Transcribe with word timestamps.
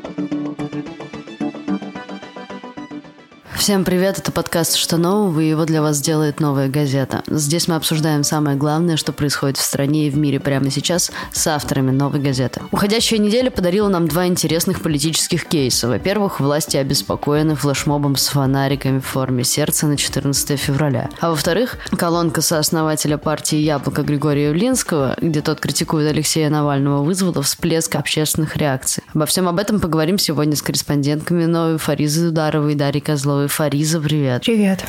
Thank 0.00 0.32
you. 0.32 0.47
Всем 3.68 3.84
привет, 3.84 4.18
это 4.18 4.32
подкаст 4.32 4.76
«Что 4.76 4.96
нового?» 4.96 5.40
и 5.40 5.50
его 5.50 5.66
для 5.66 5.82
вас 5.82 6.00
делает 6.00 6.40
«Новая 6.40 6.70
газета». 6.70 7.22
Здесь 7.26 7.68
мы 7.68 7.74
обсуждаем 7.74 8.24
самое 8.24 8.56
главное, 8.56 8.96
что 8.96 9.12
происходит 9.12 9.58
в 9.58 9.62
стране 9.62 10.06
и 10.06 10.10
в 10.10 10.16
мире 10.16 10.40
прямо 10.40 10.70
сейчас 10.70 11.12
с 11.32 11.46
авторами 11.46 11.90
«Новой 11.90 12.18
газеты». 12.18 12.62
Уходящая 12.72 13.18
неделя 13.18 13.50
подарила 13.50 13.88
нам 13.88 14.08
два 14.08 14.26
интересных 14.26 14.80
политических 14.80 15.44
кейса. 15.44 15.86
Во-первых, 15.86 16.40
власти 16.40 16.78
обеспокоены 16.78 17.56
флешмобом 17.56 18.16
с 18.16 18.28
фонариками 18.28 19.00
в 19.00 19.04
форме 19.04 19.44
сердца 19.44 19.86
на 19.86 19.98
14 19.98 20.58
февраля. 20.58 21.10
А 21.20 21.28
во-вторых, 21.28 21.76
колонка 21.94 22.40
сооснователя 22.40 23.18
партии 23.18 23.56
«Яблоко» 23.56 24.00
Григория 24.00 24.46
Явлинского, 24.46 25.14
где 25.20 25.42
тот 25.42 25.60
критикует 25.60 26.10
Алексея 26.10 26.48
Навального, 26.48 27.02
вызвала 27.02 27.42
всплеск 27.42 27.96
общественных 27.96 28.56
реакций. 28.56 29.02
Обо 29.12 29.26
всем 29.26 29.46
об 29.46 29.58
этом 29.58 29.78
поговорим 29.78 30.16
сегодня 30.16 30.56
с 30.56 30.62
корреспондентками 30.62 31.44
Новой 31.44 31.76
Фаризой 31.76 32.28
Ударовой 32.28 32.72
и 32.72 32.74
Дарьей 32.74 33.02
Козловой. 33.02 33.48
Фариза, 33.58 34.00
привет. 34.00 34.44
Привет. 34.44 34.84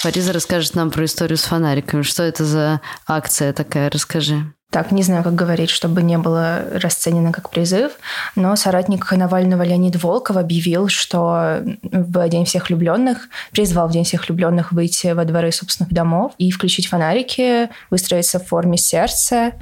Фариза 0.00 0.32
расскажет 0.32 0.74
нам 0.74 0.90
про 0.90 1.04
историю 1.04 1.36
с 1.38 1.44
фонариками. 1.44 2.02
Что 2.02 2.24
это 2.24 2.44
за 2.44 2.80
акция 3.06 3.52
такая? 3.52 3.90
Расскажи. 3.90 4.52
Так, 4.72 4.90
не 4.90 5.04
знаю, 5.04 5.22
как 5.22 5.36
говорить, 5.36 5.70
чтобы 5.70 6.02
не 6.02 6.18
было 6.18 6.64
расценено 6.72 7.30
как 7.30 7.48
призыв, 7.48 7.92
но 8.34 8.56
соратник 8.56 9.08
Навального 9.12 9.62
Леонид 9.62 10.02
Волков 10.02 10.36
объявил, 10.36 10.88
что 10.88 11.62
в 11.82 12.28
День 12.28 12.44
всех 12.44 12.68
влюбленных, 12.68 13.28
призвал 13.52 13.88
в 13.88 13.92
День 13.92 14.02
всех 14.02 14.26
влюбленных 14.26 14.72
выйти 14.72 15.12
во 15.12 15.24
дворы 15.24 15.52
собственных 15.52 15.92
домов 15.92 16.32
и 16.38 16.50
включить 16.50 16.88
фонарики, 16.88 17.70
выстроиться 17.88 18.40
в 18.40 18.48
форме 18.48 18.78
сердца, 18.78 19.52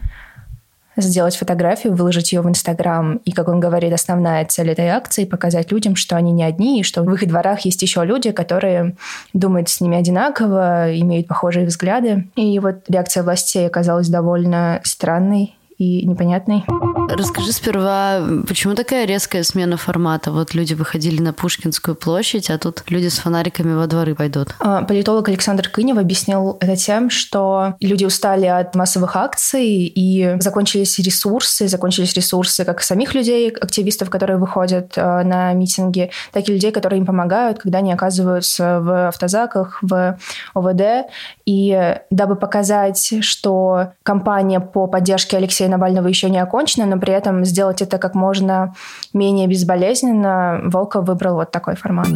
сделать 0.96 1.36
фотографию, 1.36 1.94
выложить 1.94 2.32
ее 2.32 2.40
в 2.40 2.48
Инстаграм. 2.48 3.16
И, 3.24 3.32
как 3.32 3.48
он 3.48 3.60
говорит, 3.60 3.92
основная 3.92 4.44
цель 4.46 4.70
этой 4.70 4.88
акции— 4.88 5.24
показать 5.26 5.70
людям, 5.70 5.96
что 5.96 6.16
они 6.16 6.32
не 6.32 6.44
одни, 6.44 6.80
и 6.80 6.82
что 6.82 7.02
в 7.02 7.12
их 7.12 7.26
дворах 7.26 7.60
есть 7.60 7.82
еще 7.82 8.04
люди, 8.04 8.30
которые 8.32 8.96
думают 9.32 9.68
с 9.68 9.80
ними 9.80 9.98
одинаково, 9.98 10.98
имеют 10.98 11.26
похожие 11.26 11.66
взгляды. 11.66 12.28
И 12.36 12.58
вот 12.58 12.84
реакция 12.88 13.22
властей 13.22 13.66
оказалась 13.66 14.08
довольно 14.08 14.80
странной 14.84 15.54
и 15.78 16.06
непонятной. 16.06 16.64
Расскажи 17.08 17.52
сперва, 17.52 18.20
почему 18.48 18.74
такая 18.74 19.06
резкая 19.06 19.42
смена 19.42 19.76
формата? 19.76 20.32
Вот 20.32 20.54
люди 20.54 20.74
выходили 20.74 21.20
на 21.20 21.32
Пушкинскую 21.32 21.94
площадь, 21.94 22.50
а 22.50 22.58
тут 22.58 22.82
люди 22.88 23.08
с 23.08 23.18
фонариками 23.18 23.74
во 23.74 23.86
дворы 23.86 24.14
пойдут. 24.14 24.54
А, 24.58 24.82
политолог 24.82 25.28
Александр 25.28 25.68
Кынев 25.68 25.98
объяснил 25.98 26.56
это 26.60 26.76
тем, 26.76 27.10
что 27.10 27.74
люди 27.80 28.04
устали 28.04 28.46
от 28.46 28.74
массовых 28.74 29.16
акций 29.16 29.66
и 29.66 30.36
закончились 30.40 30.98
ресурсы, 30.98 31.68
закончились 31.68 32.14
ресурсы 32.14 32.64
как 32.64 32.82
самих 32.82 33.14
людей, 33.14 33.50
активистов, 33.50 34.10
которые 34.10 34.38
выходят 34.38 34.94
а, 34.96 35.22
на 35.22 35.52
митинги, 35.52 36.10
так 36.32 36.48
и 36.48 36.52
людей, 36.52 36.72
которые 36.72 37.00
им 37.00 37.06
помогают, 37.06 37.58
когда 37.58 37.78
они 37.78 37.92
оказываются 37.92 38.80
в 38.80 39.08
автозаках, 39.08 39.78
в 39.82 40.18
ОВД. 40.54 41.08
И 41.44 41.96
дабы 42.10 42.36
показать, 42.36 43.14
что 43.20 43.92
кампания 44.02 44.60
по 44.60 44.86
поддержке 44.86 45.36
Алексея 45.36 45.65
Навального 45.68 46.08
еще 46.08 46.30
не 46.30 46.38
окончена, 46.38 46.86
но 46.86 46.98
при 46.98 47.12
этом 47.12 47.44
сделать 47.44 47.82
это 47.82 47.98
как 47.98 48.14
можно 48.14 48.74
менее 49.12 49.46
безболезненно, 49.46 50.60
Волков 50.64 51.06
выбрал 51.06 51.36
вот 51.36 51.50
такой 51.50 51.76
формат. 51.76 52.08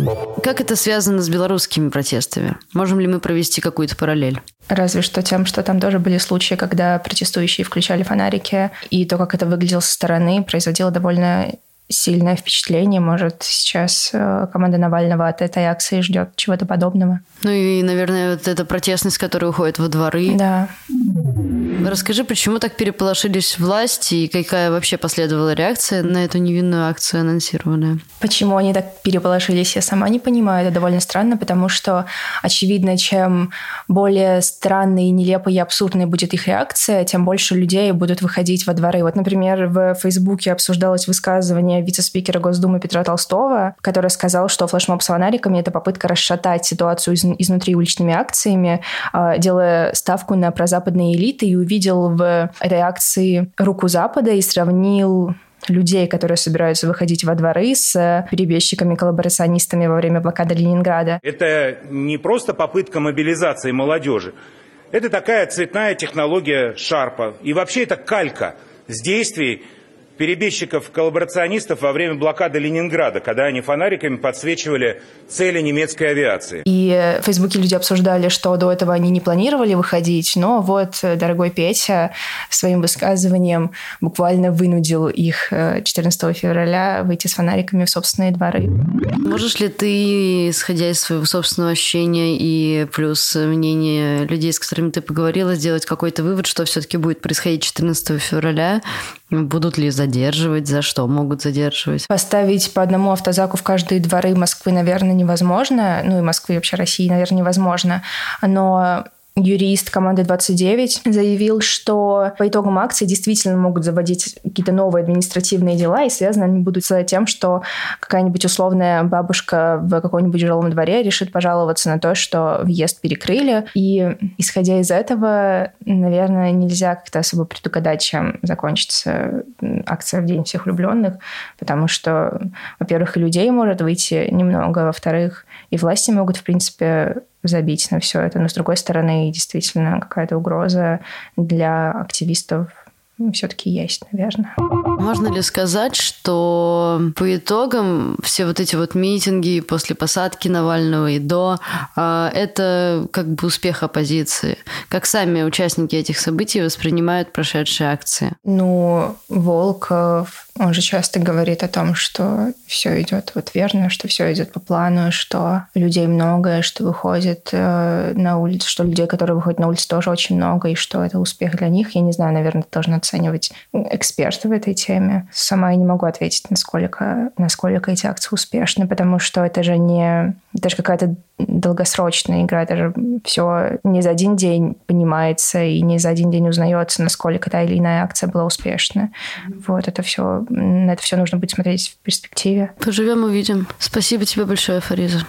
Как 0.43 0.61
это 0.61 0.77
связано 0.77 1.23
с 1.23 1.29
белорусскими 1.29 1.89
протестами? 1.89 2.57
Можем 2.73 3.01
ли 3.01 3.07
мы 3.07 3.21
провести 3.21 3.61
какую-то 3.61 3.97
параллель? 3.97 4.41
Разве 4.69 5.03
что 5.03 5.23
тем, 5.23 5.47
что 5.47 5.63
там 5.63 5.81
тоже 5.81 5.99
были 5.99 6.19
случаи, 6.19 6.55
когда 6.55 6.99
протестующие 6.99 7.65
включали 7.65 8.03
фонарики, 8.03 8.71
и 8.91 9.05
то, 9.05 9.19
как 9.19 9.35
это 9.35 9.47
выглядело 9.47 9.81
со 9.81 9.93
стороны, 9.93 10.45
производило 10.45 10.91
довольно 10.91 11.53
сильное 11.91 12.37
впечатление. 12.37 13.01
Может, 13.01 13.43
сейчас 13.43 14.11
э, 14.13 14.47
команда 14.53 14.79
Навального 14.79 15.27
от 15.29 15.43
этой 15.43 15.65
акции 15.65 16.01
ждет 16.01 16.31
чего-то 16.37 16.65
подобного. 16.65 17.21
Ну 17.43 17.51
и, 17.51 17.83
наверное, 17.83 18.33
вот 18.33 18.47
эта 18.47 18.65
протестность, 18.65 19.19
которая 19.19 19.51
уходит 19.51 19.79
во 19.79 19.89
дворы. 19.89 20.33
Да. 20.37 20.69
Расскажи, 21.87 22.25
почему 22.25 22.59
так 22.59 22.77
переполошились 22.77 23.59
власти 23.59 24.15
и 24.15 24.29
какая 24.29 24.71
вообще 24.71 24.99
последовала 24.99 25.53
реакция 25.53 26.03
на 26.03 26.25
эту 26.25 26.39
невинную 26.39 26.89
акцию 26.89 27.23
анонсированную? 27.23 28.01
Почему 28.21 28.57
они 28.57 28.73
так 28.73 29.03
переполошились, 29.03 29.75
я 29.75 29.83
сама 29.83 30.09
не 30.09 30.21
понимаю. 30.21 30.67
Это 30.67 30.75
довольно 30.75 31.01
странно, 31.01 31.37
потому 31.37 31.69
что, 31.69 32.07
очевидно, 32.43 32.97
чем 32.97 33.51
более 33.89 34.43
странной, 34.43 35.11
нелепой 35.11 35.55
и 35.55 35.59
абсурдной 35.59 36.07
будет 36.07 36.35
их 36.35 36.47
реакция, 36.47 37.05
тем 37.05 37.25
больше 37.25 37.57
людей 37.57 37.91
будут 37.93 38.23
выходить 38.23 38.67
во 38.67 38.75
дворы. 38.75 39.03
Вот, 39.03 39.17
например, 39.17 39.67
в 39.67 39.95
Фейсбуке 39.95 40.53
обсуждалось 40.53 41.09
высказывание 41.09 41.80
вице-спикера 41.81 42.39
Госдумы 42.41 42.81
Петра 42.81 43.05
Толстого, 43.05 43.75
который 43.81 44.11
сказал, 44.11 44.49
что 44.49 44.67
флешмоб 44.67 45.03
с 45.03 45.07
фонариками— 45.07 45.59
это 45.61 45.71
попытка 45.71 46.09
расшатать 46.09 46.65
ситуацию 46.65 47.15
изнутри 47.15 47.75
уличными 47.75 48.13
акциями, 48.13 48.83
а, 49.13 49.39
делая 49.39 49.93
ставку 49.95 50.35
на 50.35 50.51
прозападные 50.51 51.17
элиты 51.17 51.47
и 51.47 51.57
увидел 51.57 52.11
в 52.11 52.51
этой 52.61 52.79
акции 52.79 53.53
руку 53.59 53.89
Запада 53.89 54.33
и 54.33 54.43
сравнил 54.43 55.35
людей, 55.69 56.07
которые 56.07 56.37
собираются 56.37 56.87
выходить 56.87 57.25
во 57.25 57.35
дворы 57.35 57.75
с 57.75 58.27
перебежчиками-коллаборационистами 58.31 59.87
во 59.87 59.97
время 59.97 60.21
блокады 60.21 60.55
Ленинграда. 60.55 61.21
Это 61.23 61.79
не 61.91 62.17
просто 62.17 62.55
попытка 62.55 63.01
мобилизации 63.01 63.73
молодежи. 63.73 64.35
Это 64.91 65.09
такая 65.09 65.47
цветная 65.47 65.95
технология 65.95 66.75
Шарпа. 66.77 67.35
И 67.43 67.53
вообще 67.53 67.85
это 67.85 67.97
калька 67.97 68.57
с 68.89 69.03
действий 69.03 69.65
перебежчиков-коллаборационистов 70.21 71.81
во 71.81 71.93
время 71.93 72.15
блокады 72.15 72.59
Ленинграда, 72.59 73.21
когда 73.21 73.45
они 73.45 73.63
фонариками 73.63 74.17
подсвечивали 74.17 75.01
цели 75.31 75.63
немецкой 75.63 76.11
авиации. 76.11 76.61
И 76.67 76.91
в 77.23 77.25
Фейсбуке 77.25 77.59
люди 77.59 77.75
обсуждали, 77.75 78.29
что 78.29 78.55
до 78.59 78.71
этого 78.71 78.93
они 78.93 79.09
не 79.09 79.23
планировали 79.23 79.73
выходить, 79.73 80.37
но 80.37 80.61
вот 80.61 80.99
дорогой 81.03 81.49
Петя 81.49 82.13
своим 82.51 82.83
высказыванием 82.83 83.71
буквально 84.03 84.53
вынудил 84.53 85.09
их 85.09 85.49
14 85.49 86.23
э, 86.23 86.33
февраля 86.35 87.03
выйти 87.03 87.27
с 87.27 87.33
фонариками 87.33 87.87
в 87.87 87.91
собственные 87.91 88.33
дворы. 88.33 88.69
Можешь 89.17 89.59
ли 89.59 89.69
ты, 89.69 90.51
исходя 90.51 90.91
из 90.91 91.01
своего 91.01 91.25
собственного 91.25 91.73
ощущения 91.73 92.37
и 92.37 92.85
плюс 92.93 93.35
мнения 93.37 94.25
людей, 94.25 94.53
с 94.53 94.59
которыми 94.59 94.91
ты 94.91 95.01
поговорила, 95.01 95.55
сделать 95.55 95.87
какой-то 95.87 96.23
вывод, 96.23 96.47
что 96.47 96.67
все-таки 96.67 96.99
будет 96.99 97.23
происходить 97.23 97.63
14 97.63 98.21
февраля 98.21 98.83
Будут 99.31 99.79
ли 99.79 99.91
задерживать? 99.91 100.67
За 100.67 100.83
что 100.83 101.07
могут 101.07 101.43
задерживать? 101.43 102.07
Поставить 102.09 102.73
по 102.75 102.83
одному 102.83 103.13
автозаку 103.13 103.57
в 103.57 103.63
каждые 103.63 104.01
дворы 104.01 104.35
Москвы, 104.35 104.73
наверное, 104.73 105.13
невозможно. 105.13 106.03
Ну 106.05 106.19
и 106.19 106.23
Москвы 106.23 106.57
вообще 106.57 106.77
России, 106.77 107.09
наверное, 107.09 107.39
невозможно. 107.39 108.03
Но 108.43 109.05
юрист 109.43 109.91
команды 109.91 110.25
29 110.25 111.03
заявил, 111.05 111.61
что 111.61 112.33
по 112.39 112.49
итогам 112.49 112.79
акции 112.79 113.05
действительно 113.05 113.57
могут 113.57 113.85
заводить 113.85 114.39
какие-то 114.43 114.73
новые 114.73 115.03
административные 115.03 115.77
дела, 115.77 116.05
и 116.05 116.11
связаны 116.11 116.45
они 116.45 116.61
будут 116.61 116.85
с 116.85 117.05
тем, 117.05 117.27
что 117.27 117.63
какая-нибудь 118.01 118.45
условная 118.45 119.03
бабушка 119.05 119.79
в 119.83 120.01
каком-нибудь 120.01 120.41
жилом 120.41 120.71
дворе 120.71 121.03
решит 121.03 121.33
пожаловаться 121.33 121.89
на 121.89 121.99
то, 121.99 122.15
что 122.15 122.61
въезд 122.63 123.01
перекрыли. 123.01 123.67
И 123.75 124.17
исходя 124.39 124.81
из 124.81 124.91
этого, 124.91 125.73
наверное, 125.85 126.53
нельзя 126.53 126.95
как-то 126.95 127.21
особо 127.21 127.45
предугадать, 127.45 128.03
чем 128.03 128.39
закончится 128.43 129.45
акция 129.87 130.21
в 130.21 130.27
День 130.27 130.45
всех 130.45 130.67
влюбленных, 130.67 131.17
потому 131.59 131.89
что, 131.89 132.41
во-первых, 132.79 133.17
и 133.17 133.21
людей 133.21 133.51
может 133.51 133.81
выйти 133.81 134.29
немного, 134.31 134.81
во-вторых, 134.81 135.47
и 135.71 135.77
власти 135.77 136.11
могут, 136.11 136.37
в 136.37 136.43
принципе, 136.43 137.23
забить 137.43 137.91
на 137.91 138.01
все 138.01 138.21
это. 138.21 138.39
Но 138.39 138.49
с 138.49 138.55
другой 138.55 138.77
стороны, 138.77 139.31
действительно 139.33 140.01
какая-то 140.01 140.37
угроза 140.37 141.01
для 141.37 141.93
активистов 141.93 142.69
все-таки 143.33 143.71
есть, 143.71 144.03
наверное. 144.13 144.55
Можно 144.57 145.29
ли 145.29 145.43
сказать, 145.43 145.95
что 145.95 147.01
по 147.17 147.37
итогам 147.37 148.17
все 148.23 148.47
вот 148.47 148.61
эти 148.61 148.77
вот 148.77 148.95
митинги 148.95 149.61
после 149.61 149.95
посадки 149.95 150.49
Навального 150.49 151.11
и 151.11 151.19
до, 151.19 151.59
а, 151.97 152.31
это 152.35 153.07
как 153.13 153.29
бы 153.35 153.49
успех 153.49 153.83
оппозиции? 153.83 154.59
Как 154.89 155.07
сами 155.07 155.43
участники 155.43 155.97
этих 155.97 156.19
событий 156.19 156.63
воспринимают 156.63 157.33
прошедшие 157.33 157.93
акции? 157.93 158.33
Ну, 158.45 159.17
Волков, 159.29 160.47
он 160.61 160.75
же 160.75 160.83
часто 160.83 161.19
говорит 161.19 161.63
о 161.63 161.69
том, 161.69 161.95
что 161.95 162.53
все 162.67 163.01
идет 163.01 163.33
вот 163.35 163.53
верно, 163.55 163.89
что 163.89 164.09
все 164.09 164.31
идет 164.33 164.53
по 164.53 164.61
плану, 164.61 165.11
что 165.11 165.65
людей 165.75 166.07
много, 166.07 166.61
что 166.61 166.85
выходит 166.85 167.49
э, 167.53 168.13
на 168.15 168.39
улицу, 168.39 168.69
что 168.69 168.85
людей, 168.85 169.07
которые 169.07 169.37
выходят 169.37 169.59
на 169.59 169.69
улицу, 169.69 169.89
тоже 169.89 170.11
очень 170.11 170.37
много, 170.37 170.69
и 170.69 170.75
что 170.75 171.03
это 171.03 171.19
успех 171.19 171.57
для 171.57 171.69
них. 171.69 171.95
Я 171.95 172.03
не 172.03 172.13
знаю, 172.13 172.35
наверное, 172.35 172.65
должен 172.71 172.93
оценивать 172.93 173.53
эксперты 173.73 174.49
в 174.49 174.53
этой 174.53 174.75
теме. 174.75 175.27
Сама 175.33 175.71
я 175.71 175.77
не 175.77 175.87
могу 175.87 176.05
ответить, 176.05 176.51
насколько, 176.51 177.31
насколько 177.39 177.91
эти 177.91 178.07
акции 178.07 178.29
успешны, 178.33 178.87
потому 178.87 179.19
что 179.19 179.43
это 179.43 179.63
же 179.63 179.79
не 179.79 180.35
Это 180.57 180.69
же 180.69 180.77
какая-то 180.77 181.15
долгосрочная 181.39 182.43
игра, 182.43 182.63
это 182.63 182.77
же 182.77 182.95
все 183.25 183.79
не 183.85 184.03
за 184.03 184.11
один 184.11 184.37
день 184.37 184.77
понимается 184.87 185.63
и 185.63 185.81
не 185.81 185.99
за 185.99 186.09
один 186.09 186.31
день 186.31 186.49
узнается, 186.49 187.03
насколько 187.03 187.51
та 187.51 187.63
или 187.63 187.79
иная 187.79 188.03
акция 188.03 188.29
была 188.29 188.45
успешна. 188.45 189.11
Вот 189.67 189.87
это 189.87 190.03
все, 190.03 190.45
на 190.49 190.93
это 190.93 191.03
все 191.03 191.17
нужно 191.17 191.39
будет 191.39 191.53
смотреть 191.53 191.91
в 191.91 192.05
перспективе. 192.05 192.73
Поживем, 192.85 193.25
увидим. 193.25 193.69
Спасибо 193.79 194.25
тебе 194.25 194.45
большое, 194.45 194.81
Фариза. 194.81 195.25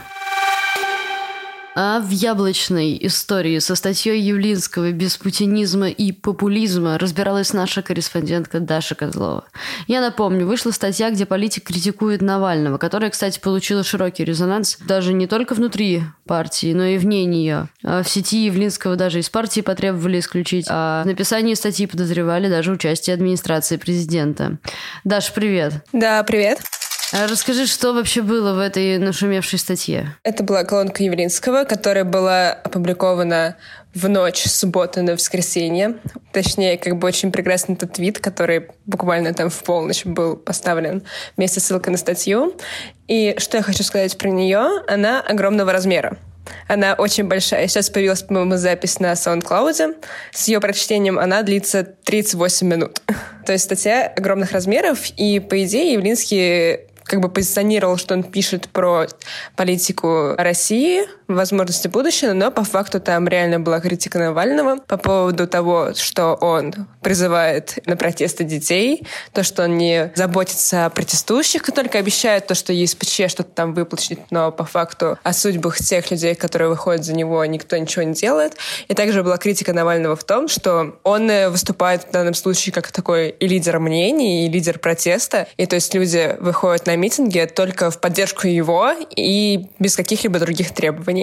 А 1.73 2.01
в 2.01 2.09
яблочной 2.09 2.97
истории 3.01 3.59
со 3.59 3.75
статьей 3.75 4.19
Явлинского 4.21 4.91
«Без 4.91 5.15
путинизма 5.15 5.87
и 5.87 6.11
популизма» 6.11 6.97
разбиралась 6.97 7.53
наша 7.53 7.81
корреспондентка 7.81 8.59
Даша 8.59 8.93
Козлова. 8.93 9.45
Я 9.87 10.01
напомню, 10.01 10.45
вышла 10.45 10.71
статья, 10.71 11.09
где 11.11 11.25
политик 11.25 11.67
критикует 11.67 12.21
Навального, 12.21 12.77
которая, 12.77 13.09
кстати, 13.09 13.39
получила 13.39 13.85
широкий 13.85 14.25
резонанс 14.25 14.77
даже 14.85 15.13
не 15.13 15.27
только 15.27 15.53
внутри 15.53 16.03
партии, 16.25 16.73
но 16.73 16.83
и 16.83 16.97
вне 16.97 17.23
нее. 17.23 17.69
А 17.85 18.03
в 18.03 18.09
сети 18.09 18.45
Явлинского 18.45 18.97
даже 18.97 19.19
из 19.19 19.29
партии 19.29 19.61
потребовали 19.61 20.19
исключить, 20.19 20.65
а 20.69 21.03
в 21.03 21.07
написании 21.07 21.53
статьи 21.53 21.87
подозревали 21.87 22.49
даже 22.49 22.73
участие 22.73 23.13
администрации 23.13 23.77
президента. 23.77 24.57
Даша, 25.05 25.31
привет. 25.31 25.85
Да, 25.93 26.21
привет. 26.23 26.59
А 26.59 26.80
расскажи, 27.11 27.67
что 27.67 27.93
вообще 27.93 28.21
было 28.21 28.53
в 28.53 28.59
этой 28.59 28.97
нашумевшей 28.97 29.59
статье? 29.59 30.15
Это 30.23 30.43
была 30.43 30.63
колонка 30.63 31.03
Явлинского, 31.03 31.65
которая 31.65 32.05
была 32.05 32.51
опубликована 32.51 33.57
в 33.93 34.07
ночь 34.07 34.43
с 34.43 34.59
субботы 34.59 35.01
на 35.01 35.13
воскресенье. 35.13 35.97
Точнее, 36.31 36.77
как 36.77 36.97
бы 36.97 37.07
очень 37.07 37.31
прекрасный 37.31 37.75
тот 37.75 37.93
твит, 37.93 38.19
который 38.19 38.67
буквально 38.85 39.33
там 39.33 39.49
в 39.49 39.63
полночь 39.63 40.05
был 40.05 40.37
поставлен 40.37 41.03
вместе 41.35 41.59
с 41.59 41.65
ссылкой 41.65 41.91
на 41.91 41.97
статью. 41.97 42.55
И 43.07 43.35
что 43.37 43.57
я 43.57 43.63
хочу 43.63 43.83
сказать 43.83 44.17
про 44.17 44.29
нее, 44.29 44.83
она 44.87 45.21
огромного 45.21 45.73
размера. 45.73 46.17
Она 46.67 46.93
очень 46.93 47.25
большая. 47.25 47.67
Сейчас 47.67 47.89
появилась, 47.89 48.23
по-моему, 48.23 48.57
запись 48.57 48.99
на 48.99 49.13
SoundCloud. 49.13 49.95
С 50.31 50.47
ее 50.47 50.59
прочтением 50.59 51.19
она 51.19 51.43
длится 51.43 51.83
38 51.83 52.67
минут. 52.67 53.01
То 53.45 53.51
есть 53.51 53.65
статья 53.65 54.07
огромных 54.07 54.51
размеров, 54.51 55.09
и, 55.17 55.39
по 55.39 55.63
идее, 55.63 55.93
Явлинский 55.93 56.90
как 57.11 57.19
бы 57.19 57.27
позиционировал, 57.27 57.97
что 57.97 58.13
он 58.13 58.23
пишет 58.23 58.69
про 58.69 59.05
политику 59.57 60.33
России, 60.37 61.03
возможности 61.35 61.87
будущего, 61.87 62.33
но 62.33 62.51
по 62.51 62.63
факту 62.63 62.99
там 62.99 63.27
реально 63.27 63.59
была 63.59 63.79
критика 63.79 64.19
Навального 64.19 64.77
по 64.77 64.97
поводу 64.97 65.47
того, 65.47 65.93
что 65.95 66.35
он 66.35 66.73
призывает 67.01 67.79
на 67.85 67.95
протесты 67.95 68.43
детей, 68.43 69.05
то, 69.33 69.43
что 69.43 69.63
он 69.63 69.77
не 69.77 70.11
заботится 70.15 70.85
о 70.85 70.89
протестующих, 70.89 71.63
только 71.71 71.97
обещает 71.97 72.47
то, 72.47 72.55
что 72.55 72.73
ЕСПЧ 72.73 73.21
что-то 73.27 73.51
там 73.51 73.73
выплачет, 73.73 74.19
но 74.29 74.51
по 74.51 74.65
факту 74.65 75.17
о 75.23 75.33
судьбах 75.33 75.77
тех 75.77 76.11
людей, 76.11 76.35
которые 76.35 76.69
выходят 76.69 77.03
за 77.05 77.13
него, 77.13 77.43
никто 77.45 77.77
ничего 77.77 78.03
не 78.03 78.13
делает. 78.13 78.55
И 78.87 78.93
также 78.93 79.23
была 79.23 79.37
критика 79.37 79.73
Навального 79.73 80.15
в 80.15 80.23
том, 80.23 80.47
что 80.47 80.99
он 81.03 81.29
э, 81.29 81.49
выступает 81.49 82.03
в 82.03 82.11
данном 82.11 82.33
случае 82.33 82.73
как 82.73 82.91
такой 82.91 83.29
и 83.29 83.47
лидер 83.47 83.79
мнений, 83.79 84.45
и 84.45 84.49
лидер 84.49 84.79
протеста. 84.79 85.47
И 85.57 85.65
то 85.65 85.75
есть 85.75 85.93
люди 85.93 86.35
выходят 86.39 86.85
на 86.85 86.95
митинги 86.95 87.49
только 87.53 87.89
в 87.89 87.99
поддержку 87.99 88.47
его 88.47 88.91
и 89.15 89.67
без 89.79 89.95
каких-либо 89.95 90.39
других 90.39 90.73
требований. 90.73 91.20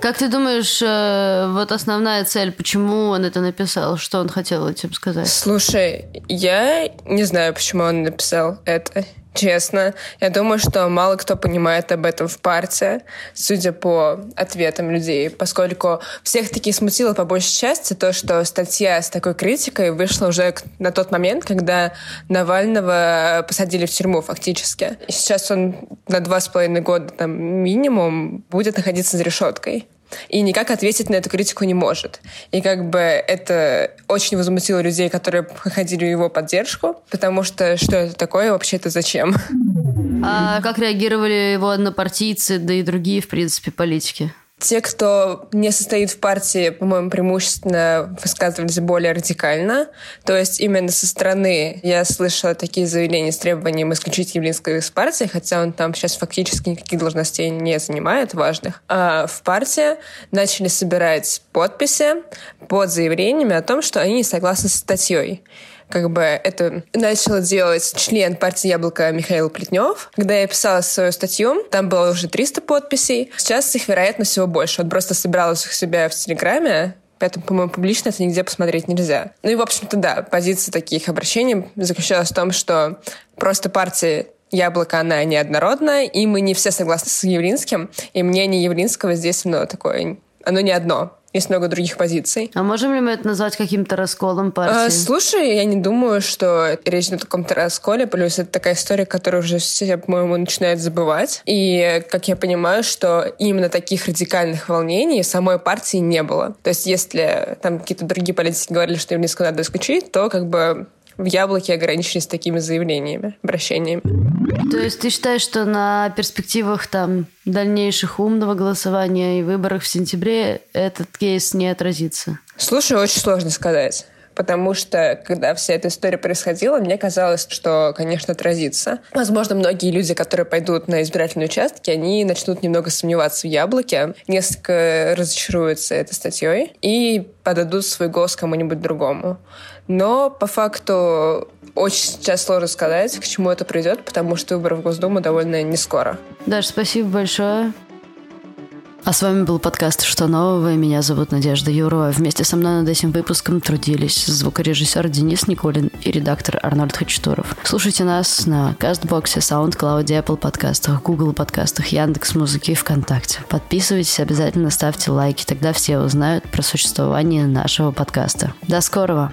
Как 0.00 0.18
ты 0.18 0.28
думаешь, 0.28 0.82
э, 0.82 1.48
вот 1.50 1.72
основная 1.72 2.24
цель, 2.24 2.52
почему 2.52 3.08
он 3.08 3.24
это 3.24 3.40
написал, 3.40 3.96
что 3.96 4.20
он 4.20 4.28
хотел 4.28 4.68
этим 4.68 4.92
сказать? 4.92 5.28
Слушай, 5.28 6.04
я 6.28 6.88
не 7.06 7.24
знаю, 7.24 7.54
почему 7.54 7.84
он 7.84 8.02
написал 8.02 8.58
это. 8.66 9.04
Честно, 9.34 9.94
я 10.20 10.30
думаю, 10.30 10.60
что 10.60 10.88
мало 10.88 11.16
кто 11.16 11.36
понимает 11.36 11.90
об 11.90 12.06
этом 12.06 12.28
в 12.28 12.38
партии, 12.38 13.00
судя 13.34 13.72
по 13.72 14.20
ответам 14.36 14.92
людей, 14.92 15.28
поскольку 15.28 16.00
всех 16.22 16.50
таки 16.50 16.70
смутило 16.70 17.14
по 17.14 17.24
большей 17.24 17.52
части 17.52 17.94
то, 17.94 18.12
что 18.12 18.44
статья 18.44 19.02
с 19.02 19.10
такой 19.10 19.34
критикой 19.34 19.90
вышла 19.90 20.28
уже 20.28 20.54
на 20.78 20.92
тот 20.92 21.10
момент, 21.10 21.44
когда 21.44 21.92
Навального 22.28 23.44
посадили 23.46 23.86
в 23.86 23.90
тюрьму 23.90 24.22
фактически. 24.22 24.98
И 25.08 25.12
сейчас 25.12 25.50
он 25.50 25.88
на 26.06 26.20
два 26.20 26.38
с 26.38 26.46
половиной 26.46 26.80
года 26.80 27.08
там 27.08 27.32
минимум 27.32 28.44
будет 28.50 28.76
находиться 28.76 29.16
за 29.16 29.24
решеткой 29.24 29.88
и 30.28 30.40
никак 30.42 30.70
ответить 30.70 31.10
на 31.10 31.16
эту 31.16 31.30
критику 31.30 31.64
не 31.64 31.74
может. 31.74 32.20
И 32.50 32.60
как 32.60 32.88
бы 32.90 32.98
это 32.98 33.90
очень 34.08 34.36
возмутило 34.36 34.80
людей, 34.80 35.08
которые 35.08 35.46
ходили 35.54 36.04
в 36.04 36.10
его 36.10 36.28
поддержку, 36.28 36.96
потому 37.10 37.42
что 37.42 37.76
что 37.76 37.96
это 37.96 38.14
такое, 38.14 38.52
вообще 38.52 38.76
это 38.76 38.90
зачем? 38.90 39.34
А 40.24 40.60
как 40.62 40.78
реагировали 40.78 41.52
его 41.52 41.70
однопартийцы, 41.70 42.58
да 42.58 42.74
и 42.74 42.82
другие, 42.82 43.20
в 43.20 43.28
принципе, 43.28 43.70
политики? 43.70 44.32
Те, 44.64 44.80
кто 44.80 45.46
не 45.52 45.70
состоит 45.70 46.10
в 46.10 46.18
партии, 46.20 46.70
по-моему, 46.70 47.10
преимущественно 47.10 48.16
высказывались 48.22 48.80
более 48.80 49.12
радикально. 49.12 49.88
То 50.24 50.34
есть 50.34 50.58
именно 50.58 50.90
со 50.90 51.06
стороны 51.06 51.80
я 51.82 52.02
слышала 52.06 52.54
такие 52.54 52.86
заявления 52.86 53.30
с 53.30 53.36
требованием 53.36 53.92
исключить 53.92 54.34
Явлинского 54.34 54.76
из 54.76 54.90
партии, 54.90 55.28
хотя 55.30 55.60
он 55.60 55.74
там 55.74 55.92
сейчас 55.92 56.16
фактически 56.16 56.70
никаких 56.70 56.98
должностей 56.98 57.50
не 57.50 57.78
занимает 57.78 58.32
важных. 58.32 58.82
А 58.88 59.26
в 59.26 59.42
партии 59.42 59.98
начали 60.30 60.68
собирать 60.68 61.42
подписи 61.52 62.22
под 62.66 62.88
заявлениями 62.88 63.54
о 63.54 63.60
том, 63.60 63.82
что 63.82 64.00
они 64.00 64.14
не 64.14 64.24
согласны 64.24 64.70
с 64.70 64.76
статьей 64.76 65.44
как 65.88 66.10
бы 66.10 66.22
это 66.22 66.82
начал 66.92 67.40
делать 67.40 67.94
член 67.96 68.36
партии 68.36 68.68
«Яблоко» 68.68 69.10
Михаил 69.12 69.50
Плетнев. 69.50 70.10
Когда 70.14 70.34
я 70.34 70.46
писала 70.46 70.80
свою 70.80 71.12
статью, 71.12 71.64
там 71.70 71.88
было 71.88 72.10
уже 72.10 72.28
300 72.28 72.60
подписей. 72.62 73.30
Сейчас 73.36 73.74
их, 73.74 73.88
вероятно, 73.88 74.24
всего 74.24 74.46
больше. 74.46 74.82
Он 74.82 74.90
просто 74.90 75.14
собирал 75.14 75.52
их 75.52 75.72
себя 75.72 76.08
в 76.08 76.14
Телеграме, 76.14 76.96
Поэтому, 77.20 77.46
по-моему, 77.46 77.70
публично 77.70 78.08
это 78.10 78.22
нигде 78.22 78.42
посмотреть 78.44 78.88
нельзя. 78.88 79.30
Ну 79.42 79.50
и, 79.50 79.54
в 79.54 79.62
общем-то, 79.62 79.96
да, 79.96 80.26
позиция 80.28 80.72
таких 80.72 81.08
обращений 81.08 81.70
заключалась 81.76 82.30
в 82.30 82.34
том, 82.34 82.50
что 82.50 83.00
просто 83.36 83.70
партия 83.70 84.26
Яблоко, 84.50 85.00
она 85.00 85.24
неоднородная, 85.24 86.04
и 86.04 86.26
мы 86.26 86.40
не 86.40 86.54
все 86.54 86.70
согласны 86.70 87.10
с 87.10 87.24
Явлинским, 87.24 87.90
и 88.12 88.22
мнение 88.22 88.62
Явлинского 88.62 89.14
здесь, 89.14 89.44
оно 89.46 89.64
такое, 89.66 90.18
оно 90.44 90.60
не 90.60 90.70
одно. 90.70 91.18
Есть 91.34 91.50
много 91.50 91.66
других 91.66 91.96
позиций. 91.96 92.52
А 92.54 92.62
можем 92.62 92.94
ли 92.94 93.00
мы 93.00 93.10
это 93.10 93.26
назвать 93.26 93.56
каким-то 93.56 93.96
расколом 93.96 94.52
партии? 94.52 94.86
А, 94.86 94.90
слушай, 94.90 95.56
я 95.56 95.64
не 95.64 95.74
думаю, 95.74 96.20
что 96.20 96.78
речь 96.84 97.08
идет 97.08 97.22
о 97.22 97.24
каком-то 97.24 97.54
расколе. 97.54 98.06
Плюс 98.06 98.38
это 98.38 98.50
такая 98.50 98.74
история, 98.74 99.04
которую 99.04 99.42
уже 99.42 99.58
все, 99.58 99.96
по-моему, 99.96 100.36
начинают 100.36 100.78
забывать. 100.78 101.42
И, 101.44 102.02
как 102.08 102.28
я 102.28 102.36
понимаю, 102.36 102.84
что 102.84 103.22
именно 103.40 103.68
таких 103.68 104.06
радикальных 104.06 104.68
волнений 104.68 105.24
самой 105.24 105.58
партии 105.58 105.96
не 105.96 106.22
было. 106.22 106.54
То 106.62 106.68
есть, 106.68 106.86
если 106.86 107.58
там 107.60 107.80
какие-то 107.80 108.04
другие 108.04 108.34
политики 108.34 108.72
говорили, 108.72 108.96
что 108.96 109.14
Явлинского 109.14 109.46
надо 109.46 109.62
исключить, 109.62 110.12
то 110.12 110.28
как 110.28 110.46
бы 110.46 110.86
в 111.16 111.24
яблоке 111.24 111.74
ограничились 111.74 112.26
такими 112.26 112.58
заявлениями, 112.58 113.36
обращениями. 113.42 114.02
То 114.70 114.78
есть 114.78 115.00
ты 115.00 115.10
считаешь, 115.10 115.42
что 115.42 115.64
на 115.64 116.12
перспективах 116.16 116.86
там 116.86 117.26
дальнейших 117.44 118.20
умного 118.20 118.54
голосования 118.54 119.40
и 119.40 119.42
выборах 119.42 119.82
в 119.82 119.88
сентябре 119.88 120.62
этот 120.72 121.16
кейс 121.16 121.54
не 121.54 121.68
отразится? 121.68 122.38
Слушай, 122.56 122.98
очень 122.98 123.20
сложно 123.20 123.50
сказать 123.50 124.06
потому 124.34 124.74
что, 124.74 125.20
когда 125.24 125.54
вся 125.54 125.74
эта 125.74 125.88
история 125.88 126.18
происходила, 126.18 126.78
мне 126.78 126.98
казалось, 126.98 127.46
что, 127.48 127.92
конечно, 127.96 128.32
отразится. 128.32 129.00
Возможно, 129.12 129.54
многие 129.54 129.90
люди, 129.90 130.14
которые 130.14 130.46
пойдут 130.46 130.88
на 130.88 131.02
избирательные 131.02 131.46
участки, 131.46 131.90
они 131.90 132.24
начнут 132.24 132.62
немного 132.62 132.90
сомневаться 132.90 133.46
в 133.46 133.50
яблоке, 133.50 134.14
несколько 134.26 135.14
разочаруются 135.16 135.94
этой 135.94 136.14
статьей 136.14 136.72
и 136.80 137.28
подадут 137.42 137.84
свой 137.86 138.08
голос 138.08 138.36
кому-нибудь 138.36 138.80
другому. 138.80 139.38
Но 139.86 140.30
по 140.30 140.46
факту 140.46 141.48
очень 141.74 142.04
сейчас 142.04 142.44
сложно 142.44 142.68
сказать, 142.68 143.18
к 143.18 143.24
чему 143.24 143.50
это 143.50 143.64
придет, 143.64 144.04
потому 144.04 144.36
что 144.36 144.56
выборы 144.56 144.76
в 144.76 144.82
Госдуму 144.82 145.20
довольно 145.20 145.62
не 145.62 145.76
скоро. 145.76 146.18
Даш, 146.46 146.66
спасибо 146.66 147.08
большое. 147.08 147.72
А 149.04 149.12
с 149.12 149.20
вами 149.20 149.42
был 149.42 149.58
подкаст 149.58 150.02
«Что 150.02 150.28
нового?» 150.28 150.74
Меня 150.76 151.02
зовут 151.02 151.30
Надежда 151.30 151.70
Юрова. 151.70 152.10
Вместе 152.10 152.42
со 152.42 152.56
мной 152.56 152.80
над 152.80 152.88
этим 152.88 153.10
выпуском 153.10 153.60
трудились 153.60 154.24
звукорежиссер 154.24 155.10
Денис 155.10 155.46
Николин 155.46 155.90
и 156.00 156.10
редактор 156.10 156.58
Арнольд 156.62 156.96
Хачатуров. 156.96 157.54
Слушайте 157.64 158.04
нас 158.04 158.46
на 158.46 158.74
Кастбоксе, 158.78 159.40
SoundCloud, 159.40 160.06
Apple 160.06 160.38
подкастах, 160.38 161.02
Google 161.02 161.34
подкастах, 161.34 161.88
Яндекс 161.88 162.34
Музыки 162.34 162.70
и 162.70 162.74
ВКонтакте. 162.74 163.40
Подписывайтесь, 163.50 164.18
обязательно 164.20 164.70
ставьте 164.70 165.10
лайки, 165.10 165.44
тогда 165.44 165.74
все 165.74 165.98
узнают 165.98 166.44
про 166.44 166.62
существование 166.62 167.46
нашего 167.46 167.90
подкаста. 167.90 168.54
До 168.68 168.80
скорого! 168.80 169.30